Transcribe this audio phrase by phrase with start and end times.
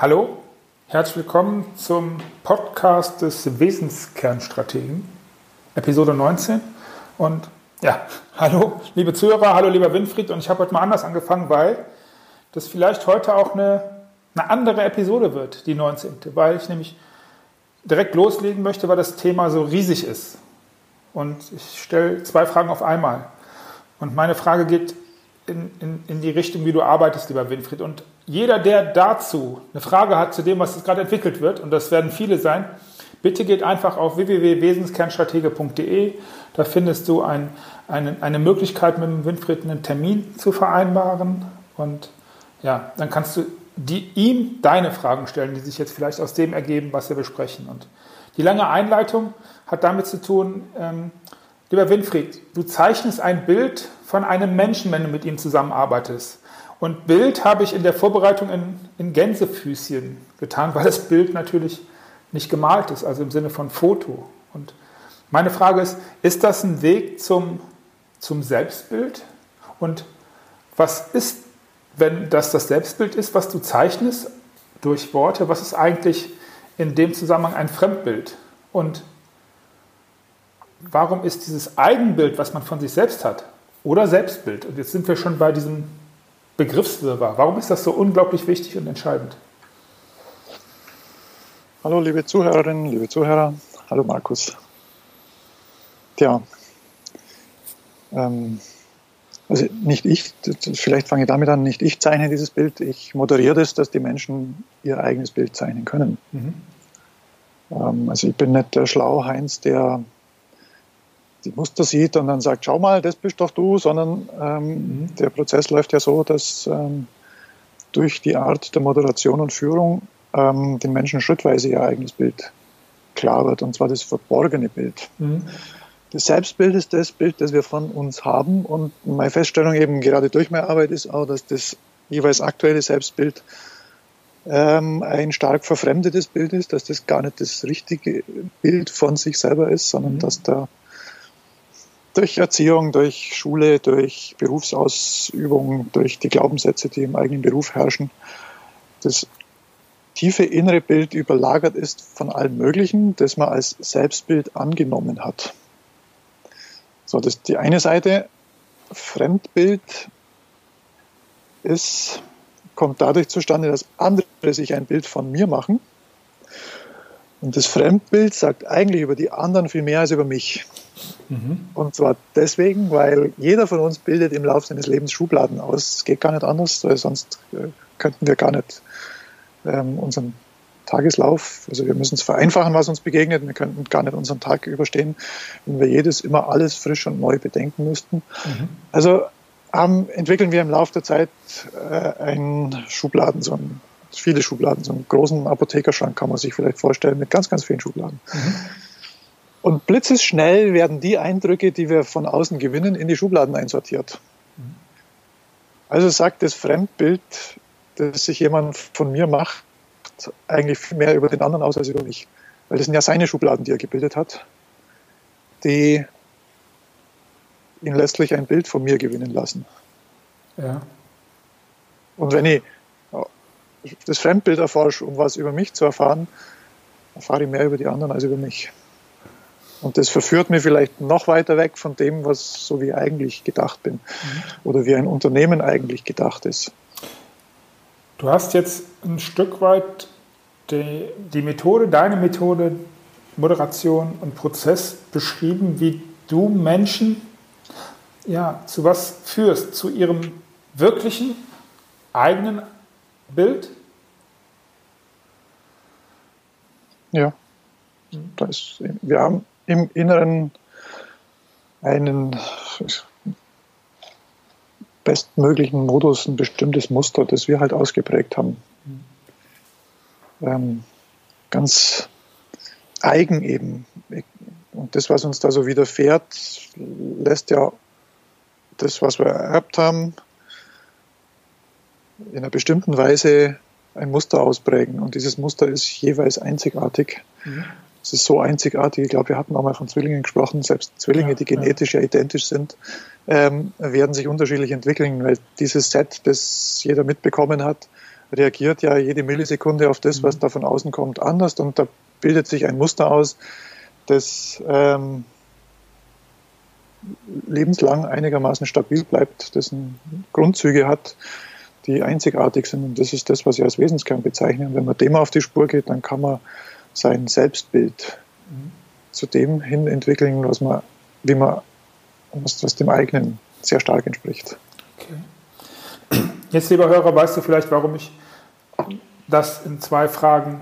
[0.00, 0.36] Hallo,
[0.86, 5.04] herzlich willkommen zum Podcast des Wesenskernstrategen,
[5.74, 6.60] Episode 19.
[7.18, 7.48] Und
[7.82, 8.02] ja,
[8.36, 10.30] hallo, liebe Zuhörer, hallo, lieber Winfried.
[10.30, 11.84] Und ich habe heute mal anders angefangen, weil
[12.52, 13.82] das vielleicht heute auch eine,
[14.36, 16.12] eine andere Episode wird, die 19.
[16.26, 16.94] Weil ich nämlich
[17.82, 20.38] direkt loslegen möchte, weil das Thema so riesig ist.
[21.12, 23.24] Und ich stelle zwei Fragen auf einmal.
[23.98, 24.94] Und meine Frage geht
[25.48, 27.80] in, in, in die Richtung, wie du arbeitest, lieber Winfried.
[27.80, 31.70] Und jeder, der dazu eine Frage hat zu dem, was jetzt gerade entwickelt wird, und
[31.70, 32.66] das werden viele sein,
[33.22, 36.12] bitte geht einfach auf www.wesenskernstratege.de.
[36.52, 37.48] Da findest du ein,
[37.88, 41.46] eine, eine Möglichkeit, mit dem Winfried einen Termin zu vereinbaren.
[41.76, 42.10] Und
[42.62, 43.46] ja, dann kannst du
[43.76, 47.66] die, ihm deine Fragen stellen, die sich jetzt vielleicht aus dem ergeben, was wir besprechen.
[47.66, 47.86] Und
[48.36, 49.32] die lange Einleitung
[49.66, 51.12] hat damit zu tun, ähm,
[51.70, 56.40] lieber Winfried, du zeichnest ein Bild von einem Menschen, wenn du mit ihm zusammenarbeitest.
[56.80, 61.80] Und Bild habe ich in der Vorbereitung in, in Gänsefüßchen getan, weil das Bild natürlich
[62.30, 64.28] nicht gemalt ist, also im Sinne von Foto.
[64.52, 64.74] Und
[65.30, 67.60] meine Frage ist, ist das ein Weg zum,
[68.18, 69.24] zum Selbstbild?
[69.80, 70.04] Und
[70.76, 71.38] was ist,
[71.96, 74.30] wenn das das Selbstbild ist, was du zeichnest
[74.80, 76.30] durch Worte, was ist eigentlich
[76.76, 78.36] in dem Zusammenhang ein Fremdbild?
[78.72, 79.02] Und
[80.80, 83.44] warum ist dieses Eigenbild, was man von sich selbst hat,
[83.82, 84.64] oder Selbstbild?
[84.66, 85.84] Und jetzt sind wir schon bei diesem
[86.58, 87.38] Begriffswirrwarr.
[87.38, 89.36] Warum ist das so unglaublich wichtig und entscheidend?
[91.84, 93.54] Hallo, liebe Zuhörerinnen, liebe Zuhörer.
[93.88, 94.56] Hallo, Markus.
[96.16, 96.42] Tja,
[98.10, 98.58] ähm,
[99.48, 100.34] also nicht ich,
[100.74, 104.00] vielleicht fange ich damit an, nicht ich zeichne dieses Bild, ich moderiere das, dass die
[104.00, 106.18] Menschen ihr eigenes Bild zeichnen können.
[106.32, 106.54] Mhm.
[107.70, 110.02] Ähm, also ich bin nicht der Schlauheinz, der
[111.44, 115.14] die Muster sieht und dann sagt, schau mal, das bist doch du, sondern ähm, mhm.
[115.16, 117.06] der Prozess läuft ja so, dass ähm,
[117.92, 120.02] durch die Art der Moderation und Führung
[120.34, 122.52] ähm, den Menschen schrittweise ihr eigenes Bild
[123.14, 125.08] klar wird, und zwar das verborgene Bild.
[125.18, 125.44] Mhm.
[126.10, 130.30] Das Selbstbild ist das Bild, das wir von uns haben und meine Feststellung eben gerade
[130.30, 131.76] durch meine Arbeit ist auch, dass das
[132.08, 133.42] jeweils aktuelle Selbstbild
[134.46, 138.24] ähm, ein stark verfremdetes Bild ist, dass das gar nicht das richtige
[138.62, 140.18] Bild von sich selber ist, sondern mhm.
[140.20, 140.68] dass da
[142.18, 148.10] durch Erziehung, durch Schule, durch Berufsausübung, durch die Glaubenssätze, die im eigenen Beruf herrschen,
[149.02, 149.28] das
[150.16, 155.54] tiefe innere Bild überlagert ist von allem Möglichen, das man als Selbstbild angenommen hat.
[157.06, 158.28] So, das ist die eine Seite.
[158.90, 160.08] Fremdbild
[161.62, 162.20] ist,
[162.74, 165.78] kommt dadurch zustande, dass andere sich ein Bild von mir machen.
[167.40, 170.66] Und das Fremdbild sagt eigentlich über die anderen viel mehr als über mich.
[171.28, 171.68] Mhm.
[171.74, 175.96] Und zwar deswegen, weil jeder von uns bildet im Laufe seines Lebens Schubladen aus.
[175.96, 177.68] Es geht gar nicht anders, weil sonst äh,
[177.98, 178.82] könnten wir gar nicht
[179.66, 180.34] ähm, unseren
[180.88, 183.46] Tageslauf, also wir müssen es vereinfachen, was uns begegnet.
[183.46, 185.16] Wir könnten gar nicht unseren Tag überstehen,
[185.66, 188.22] wenn wir jedes immer alles frisch und neu bedenken müssten.
[188.44, 188.68] Mhm.
[188.90, 189.22] Also
[189.74, 191.28] ähm, entwickeln wir im Laufe der Zeit
[191.74, 196.78] äh, einen Schubladen, so einen, viele Schubladen, so einen großen Apothekerschrank kann man sich vielleicht
[196.78, 198.18] vorstellen, mit ganz, ganz vielen Schubladen.
[198.32, 198.54] Mhm.
[199.60, 204.20] Und blitzesschnell werden die Eindrücke, die wir von außen gewinnen, in die Schubladen einsortiert.
[205.88, 207.22] Also sagt das Fremdbild,
[207.96, 209.64] das sich jemand von mir macht,
[210.46, 212.28] eigentlich viel mehr über den anderen aus als über mich.
[212.68, 214.44] Weil das sind ja seine Schubladen, die er gebildet hat,
[215.64, 216.04] die
[217.82, 219.64] ihn letztlich ein Bild von mir gewinnen lassen.
[220.56, 220.82] Ja.
[222.16, 222.62] Und wenn ich
[224.04, 226.26] das Fremdbild erforsche, um was über mich zu erfahren,
[227.14, 228.72] erfahre ich mehr über die anderen als über mich.
[229.80, 233.82] Und das verführt mir vielleicht noch weiter weg von dem, was so wie eigentlich gedacht
[233.82, 234.00] bin mhm.
[234.64, 236.72] oder wie ein Unternehmen eigentlich gedacht ist.
[238.18, 240.08] Du hast jetzt ein Stück weit
[240.70, 242.72] die, die Methode, deine Methode,
[243.36, 247.22] Moderation und Prozess beschrieben, wie du Menschen
[248.26, 250.32] ja, zu was führst, zu ihrem
[250.74, 251.34] wirklichen
[252.12, 252.62] eigenen
[253.28, 253.70] Bild?
[257.12, 257.32] Ja,
[258.36, 260.50] das, wir haben im Inneren
[261.82, 262.36] einen
[265.04, 268.56] bestmöglichen Modus, ein bestimmtes Muster, das wir halt ausgeprägt haben.
[270.40, 270.84] Ähm,
[271.50, 272.08] ganz
[273.00, 273.86] eigen eben.
[274.72, 277.72] Und das, was uns da so widerfährt, lässt ja
[278.78, 280.14] das, was wir ererbt haben,
[282.32, 283.58] in einer bestimmten Weise
[283.94, 285.00] ein Muster ausprägen.
[285.00, 287.22] Und dieses Muster ist jeweils einzigartig.
[287.44, 287.64] Mhm.
[288.02, 289.04] Es ist so einzigartig.
[289.04, 290.62] Ich glaube, wir hatten auch mal von Zwillingen gesprochen.
[290.62, 292.00] Selbst Zwillinge, ja, die genetisch ja.
[292.00, 292.76] identisch sind,
[293.26, 297.88] ähm, werden sich unterschiedlich entwickeln, weil dieses Set, das jeder mitbekommen hat,
[298.32, 300.40] reagiert ja jede Millisekunde auf das, was mhm.
[300.40, 301.86] da von außen kommt, anders und da
[302.20, 303.36] bildet sich ein Muster aus,
[304.06, 305.24] das ähm,
[307.46, 309.98] lebenslang einigermaßen stabil bleibt, dessen
[310.32, 311.16] Grundzüge hat,
[311.86, 312.84] die einzigartig sind.
[312.84, 314.66] Und das ist das, was ich als Wesenskern bezeichne.
[314.66, 316.40] Und wenn man dem auf die Spur geht, dann kann man
[316.92, 318.18] sein Selbstbild
[319.12, 320.82] zu dem hin entwickeln, was man,
[321.22, 321.60] wie man,
[322.32, 324.56] was, was dem eigenen sehr stark entspricht.
[324.96, 326.22] Okay.
[326.50, 328.10] Jetzt, lieber Hörer, weißt du vielleicht, warum ich
[329.26, 330.60] das in zwei Fragen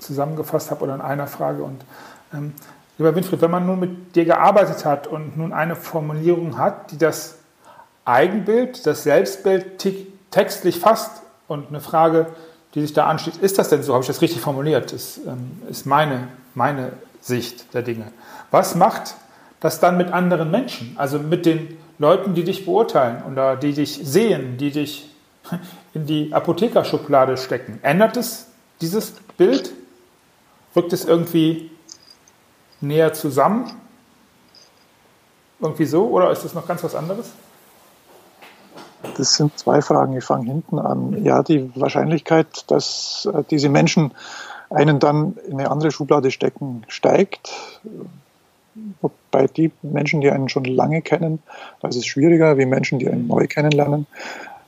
[0.00, 1.62] zusammengefasst habe oder in einer Frage.
[1.62, 1.84] Und
[2.32, 2.54] ähm,
[2.96, 6.98] lieber Winfried, wenn man nun mit dir gearbeitet hat und nun eine Formulierung hat, die
[6.98, 7.36] das
[8.04, 9.84] Eigenbild, das Selbstbild
[10.30, 12.26] textlich fasst und eine Frage,
[12.78, 13.92] die sich da anschließt, ist das denn so?
[13.92, 14.92] Habe ich das richtig formuliert?
[14.92, 18.12] Das ähm, ist meine, meine Sicht der Dinge.
[18.50, 19.16] Was macht
[19.60, 20.94] das dann mit anderen Menschen?
[20.96, 25.10] Also mit den Leuten, die dich beurteilen oder die dich sehen, die dich
[25.94, 27.80] in die Apothekerschublade stecken.
[27.82, 28.46] Ändert es
[28.80, 29.72] dieses Bild?
[30.76, 31.70] Rückt es irgendwie
[32.80, 33.72] näher zusammen?
[35.60, 36.06] Irgendwie so?
[36.06, 37.30] Oder ist das noch ganz was anderes?
[39.18, 40.16] Das sind zwei Fragen.
[40.16, 41.24] Ich fange hinten an.
[41.24, 44.12] Ja, die Wahrscheinlichkeit, dass äh, diese Menschen
[44.70, 47.50] einen dann in eine andere Schublade stecken, steigt.
[49.00, 51.42] Wobei die Menschen, die einen schon lange kennen,
[51.80, 54.06] da ist es schwieriger wie Menschen, die einen neu kennenlernen.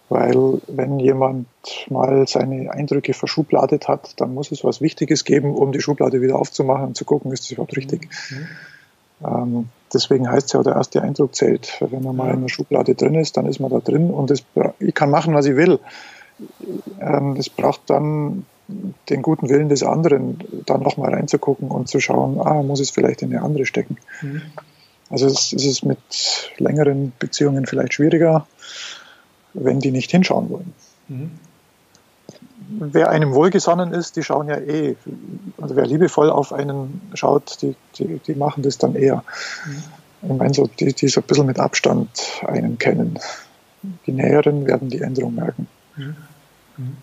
[0.09, 1.47] Weil wenn jemand
[1.89, 6.37] mal seine Eindrücke verschubladet hat, dann muss es was Wichtiges geben, um die Schublade wieder
[6.37, 8.09] aufzumachen und zu gucken, ist das überhaupt richtig.
[8.31, 8.49] Mhm.
[9.25, 11.77] Ähm, deswegen heißt es ja, der erste Eindruck zählt.
[11.81, 14.43] Wenn man mal in der Schublade drin ist, dann ist man da drin und das,
[14.79, 15.79] ich kann machen, was ich will.
[17.01, 18.47] Ähm, es braucht dann
[19.09, 23.23] den guten Willen des anderen, da nochmal reinzugucken und zu schauen, ah, muss es vielleicht
[23.23, 23.97] in eine andere stecken.
[24.23, 24.43] Mhm.
[25.11, 25.99] Also es, es ist mit
[26.59, 28.47] längeren Beziehungen vielleicht schwieriger
[29.55, 30.73] wenn die nicht hinschauen wollen.
[31.09, 31.31] Mhm.
[32.69, 34.97] Wer einem wohlgesonnen ist, die schauen ja eh.
[35.61, 39.25] Also wer liebevoll auf einen schaut, die, die, die machen das dann eher.
[39.67, 39.83] Mhm.
[40.23, 42.11] Ich meine, so, die, die so ein bisschen mit Abstand
[42.47, 43.19] einen kennen.
[44.07, 45.67] Die Näheren werden die Änderung merken.
[45.97, 46.17] Mhm.
[46.77, 46.97] Mhm.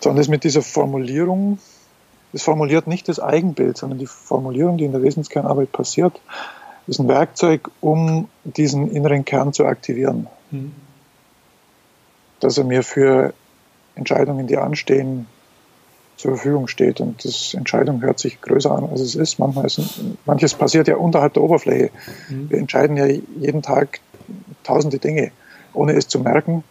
[0.00, 1.58] So, und das mit dieser Formulierung,
[2.32, 6.20] das formuliert nicht das Eigenbild, sondern die Formulierung, die in der Wesenskernarbeit passiert,
[6.86, 10.28] ist ein Werkzeug, um diesen inneren Kern zu aktivieren.
[12.40, 13.34] Dass er mir für
[13.94, 15.26] Entscheidungen, die anstehen,
[16.16, 17.00] zur Verfügung steht.
[17.00, 19.38] Und das Entscheidung hört sich größer an, als es ist.
[19.38, 19.80] Manchmal ist,
[20.24, 21.90] manches passiert ja unterhalb der Oberfläche.
[22.28, 22.50] Mhm.
[22.50, 24.00] Wir entscheiden ja jeden Tag
[24.62, 25.32] tausende Dinge,
[25.74, 26.64] ohne es zu merken.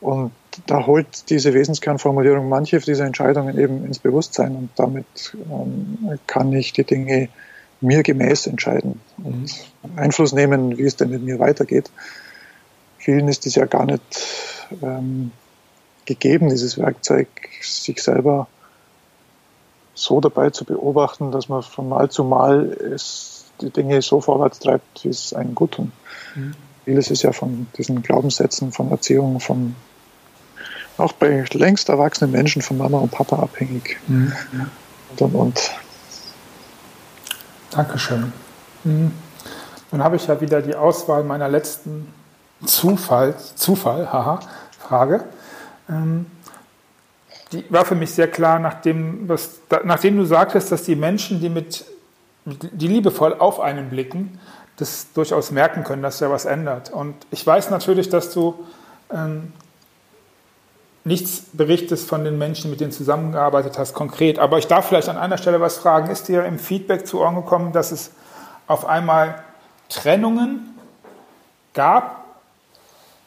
[0.00, 0.32] Und
[0.66, 6.72] da holt diese Wesenskernformulierung manche dieser Entscheidungen eben ins Bewusstsein und damit ähm, kann ich
[6.72, 7.28] die Dinge
[7.80, 9.98] mir gemäß entscheiden und mhm.
[9.98, 11.90] Einfluss nehmen, wie es denn mit mir weitergeht.
[12.98, 14.02] Vielen ist es ja gar nicht
[14.82, 15.30] ähm,
[16.06, 17.28] gegeben, dieses Werkzeug,
[17.60, 18.46] sich selber
[19.94, 24.58] so dabei zu beobachten, dass man von Mal zu Mal es, die Dinge so vorwärts
[24.58, 25.92] treibt, wie es einen gut tun.
[26.34, 26.54] Mhm.
[26.84, 29.74] Vieles ist ja von diesen Glaubenssätzen, von Erziehung, von
[30.98, 33.98] auch bei längst erwachsenen Menschen von Mama und Papa abhängig.
[34.06, 34.32] Mhm.
[35.10, 35.70] Und, und, und.
[37.70, 38.32] Dankeschön.
[38.84, 39.12] Mhm.
[39.90, 42.12] Dann habe ich ja wieder die Auswahl meiner letzten
[42.64, 44.40] Zufall, Zufall, haha,
[44.78, 45.24] Frage.
[45.88, 46.26] Ähm,
[47.52, 51.48] die war für mich sehr klar, nachdem, was, nachdem du sagtest, dass die Menschen, die
[51.48, 51.84] mit,
[52.44, 54.40] die liebevoll auf einen blicken,
[54.76, 56.90] das durchaus merken können, dass ja was ändert.
[56.90, 58.66] Und ich weiß natürlich, dass du
[59.12, 59.52] ähm,
[61.04, 64.38] nichts berichtest von den Menschen, mit denen du zusammengearbeitet hast, konkret.
[64.38, 66.10] Aber ich darf vielleicht an einer Stelle was fragen.
[66.10, 68.10] Ist dir im Feedback zu Ohren gekommen, dass es
[68.66, 69.42] auf einmal
[69.88, 70.76] Trennungen
[71.74, 72.25] gab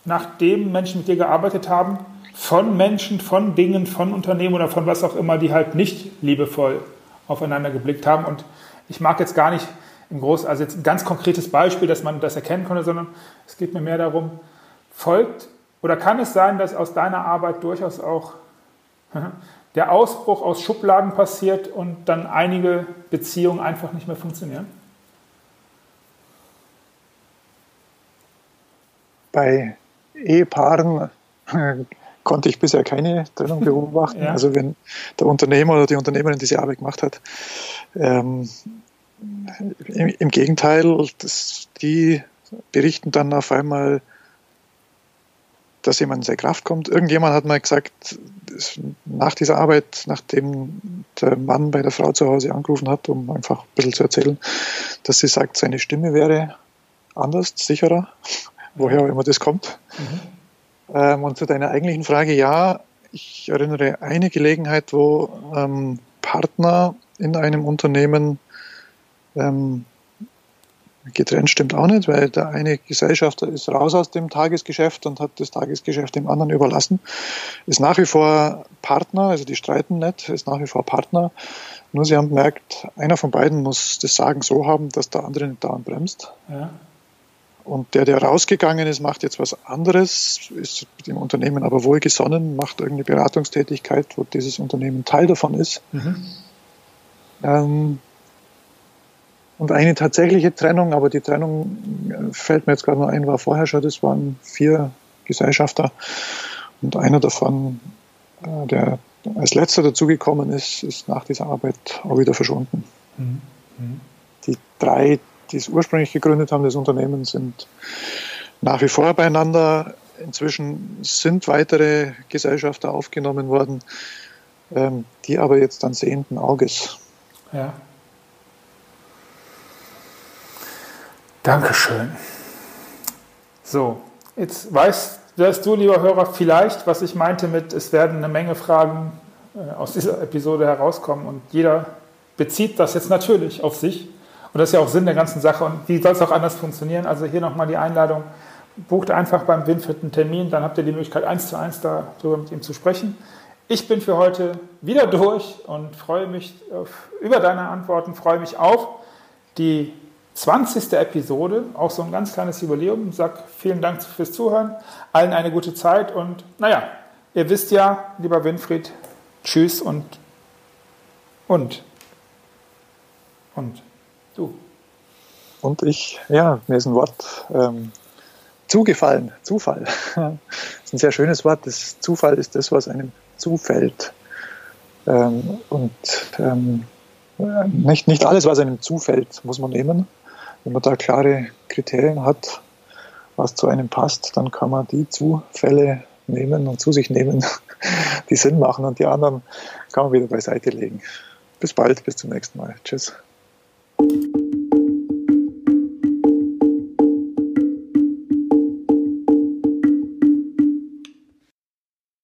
[0.09, 1.99] nachdem Menschen mit dir gearbeitet haben,
[2.33, 6.81] von Menschen, von Dingen, von Unternehmen oder von was auch immer, die halt nicht liebevoll
[7.27, 8.25] aufeinander geblickt haben.
[8.25, 8.43] Und
[8.89, 9.67] ich mag jetzt gar nicht
[10.09, 13.07] im Großen, also jetzt ein ganz konkretes Beispiel, dass man das erkennen konnte, sondern
[13.45, 14.31] es geht mir mehr darum,
[14.91, 15.47] folgt
[15.83, 18.33] oder kann es sein, dass aus deiner Arbeit durchaus auch
[19.75, 24.65] der Ausbruch aus Schubladen passiert und dann einige Beziehungen einfach nicht mehr funktionieren?
[29.31, 29.77] Bei
[30.23, 31.09] Ehepaaren
[31.51, 31.75] äh,
[32.23, 34.21] konnte ich bisher keine Trennung beobachten.
[34.21, 34.31] Ja.
[34.31, 34.75] Also wenn
[35.19, 37.21] der Unternehmer oder die Unternehmerin diese Arbeit gemacht hat.
[37.95, 38.47] Ähm,
[39.87, 42.21] im, im, Gegenteil, das, die
[42.71, 44.01] berichten dann auf einmal,
[45.81, 46.87] dass jemand in seine Kraft kommt.
[46.87, 48.19] Irgendjemand hat mal gesagt,
[49.05, 53.61] nach dieser Arbeit, nachdem der Mann bei der Frau zu Hause angerufen hat, um einfach
[53.61, 54.37] ein bisschen zu erzählen,
[55.03, 56.55] dass sie sagt, seine Stimme wäre
[57.15, 58.09] anders, sicherer
[58.75, 59.79] woher auch immer das kommt.
[59.97, 60.95] Mhm.
[60.95, 67.35] Ähm, und zu deiner eigentlichen Frage, ja, ich erinnere eine Gelegenheit, wo ähm, Partner in
[67.35, 68.39] einem Unternehmen
[69.35, 69.85] ähm,
[71.13, 75.31] getrennt stimmt auch nicht, weil der eine Gesellschafter ist raus aus dem Tagesgeschäft und hat
[75.37, 76.99] das Tagesgeschäft dem anderen überlassen,
[77.65, 81.31] ist nach wie vor Partner, also die streiten nicht, ist nach wie vor Partner.
[81.91, 85.47] Nur sie haben gemerkt, einer von beiden muss das Sagen so haben, dass der andere
[85.47, 86.31] nicht dauernd bremst.
[86.47, 86.69] Ja.
[87.69, 92.81] Und der, der rausgegangen ist, macht jetzt was anderes, ist dem Unternehmen aber wohlgesonnen, macht
[92.81, 95.83] irgendeine Beratungstätigkeit, wo dieses Unternehmen Teil davon ist.
[95.91, 96.25] Mhm.
[97.43, 97.99] Ähm,
[99.59, 101.77] und eine tatsächliche Trennung, aber die Trennung
[102.09, 104.89] äh, fällt mir jetzt gerade noch ein, war vorher schon, das waren vier
[105.25, 105.91] Gesellschafter
[106.81, 107.79] und einer davon,
[108.41, 108.97] äh, der
[109.35, 112.83] als letzter dazugekommen ist, ist nach dieser Arbeit auch wieder verschwunden.
[113.17, 113.41] Mhm.
[113.77, 114.01] Mhm.
[114.47, 115.19] Die drei
[115.51, 117.67] die es ursprünglich gegründet haben, das Unternehmen, sind
[118.61, 119.93] nach wie vor beieinander.
[120.19, 123.79] Inzwischen sind weitere Gesellschafter aufgenommen worden,
[124.75, 126.97] ähm, die aber jetzt dann sehenden Auges.
[127.53, 127.73] Ja.
[131.43, 132.11] Dankeschön.
[133.63, 134.01] So,
[134.35, 138.55] jetzt weißt, weißt du, lieber Hörer, vielleicht, was ich meinte mit, es werden eine Menge
[138.55, 139.13] Fragen
[139.55, 141.85] äh, aus dieser Episode herauskommen und jeder
[142.35, 144.09] bezieht das jetzt natürlich auf sich
[144.53, 145.63] und das ist ja auch Sinn der ganzen Sache.
[145.63, 147.05] Und wie soll es auch anders funktionieren?
[147.05, 148.23] Also hier nochmal die Einladung.
[148.87, 152.37] Bucht einfach beim Winfried einen Termin, dann habt ihr die Möglichkeit, eins zu eins darüber
[152.37, 153.17] mit ihm zu sprechen.
[153.67, 158.57] Ich bin für heute wieder durch und freue mich auf, über deine Antworten, freue mich
[158.57, 158.87] auf
[159.57, 159.93] die
[160.33, 160.93] 20.
[160.93, 163.11] Episode, auch so ein ganz kleines Jubiläum.
[163.11, 164.75] Sage vielen Dank fürs Zuhören,
[165.11, 166.83] allen eine gute Zeit und naja,
[167.33, 168.91] ihr wisst ja, lieber Winfried,
[169.43, 170.05] tschüss und
[171.47, 171.83] und
[173.55, 173.88] und.
[174.39, 174.53] Du.
[175.61, 177.91] Und ich, ja, mir ist ein Wort ähm,
[178.67, 179.83] zugefallen, Zufall.
[179.83, 180.15] das
[180.85, 181.67] ist ein sehr schönes Wort.
[181.67, 184.13] Das Zufall ist das, was einem zufällt.
[185.05, 185.91] Ähm, und
[186.37, 186.85] ähm,
[187.67, 190.07] nicht, nicht alles, was einem zufällt, muss man nehmen.
[190.63, 192.61] Wenn man da klare Kriterien hat,
[193.35, 197.43] was zu einem passt, dann kann man die Zufälle nehmen und zu sich nehmen,
[198.29, 199.41] die Sinn machen und die anderen
[199.91, 201.01] kann man wieder beiseite legen.
[201.59, 202.75] Bis bald, bis zum nächsten Mal.
[202.85, 203.13] Tschüss.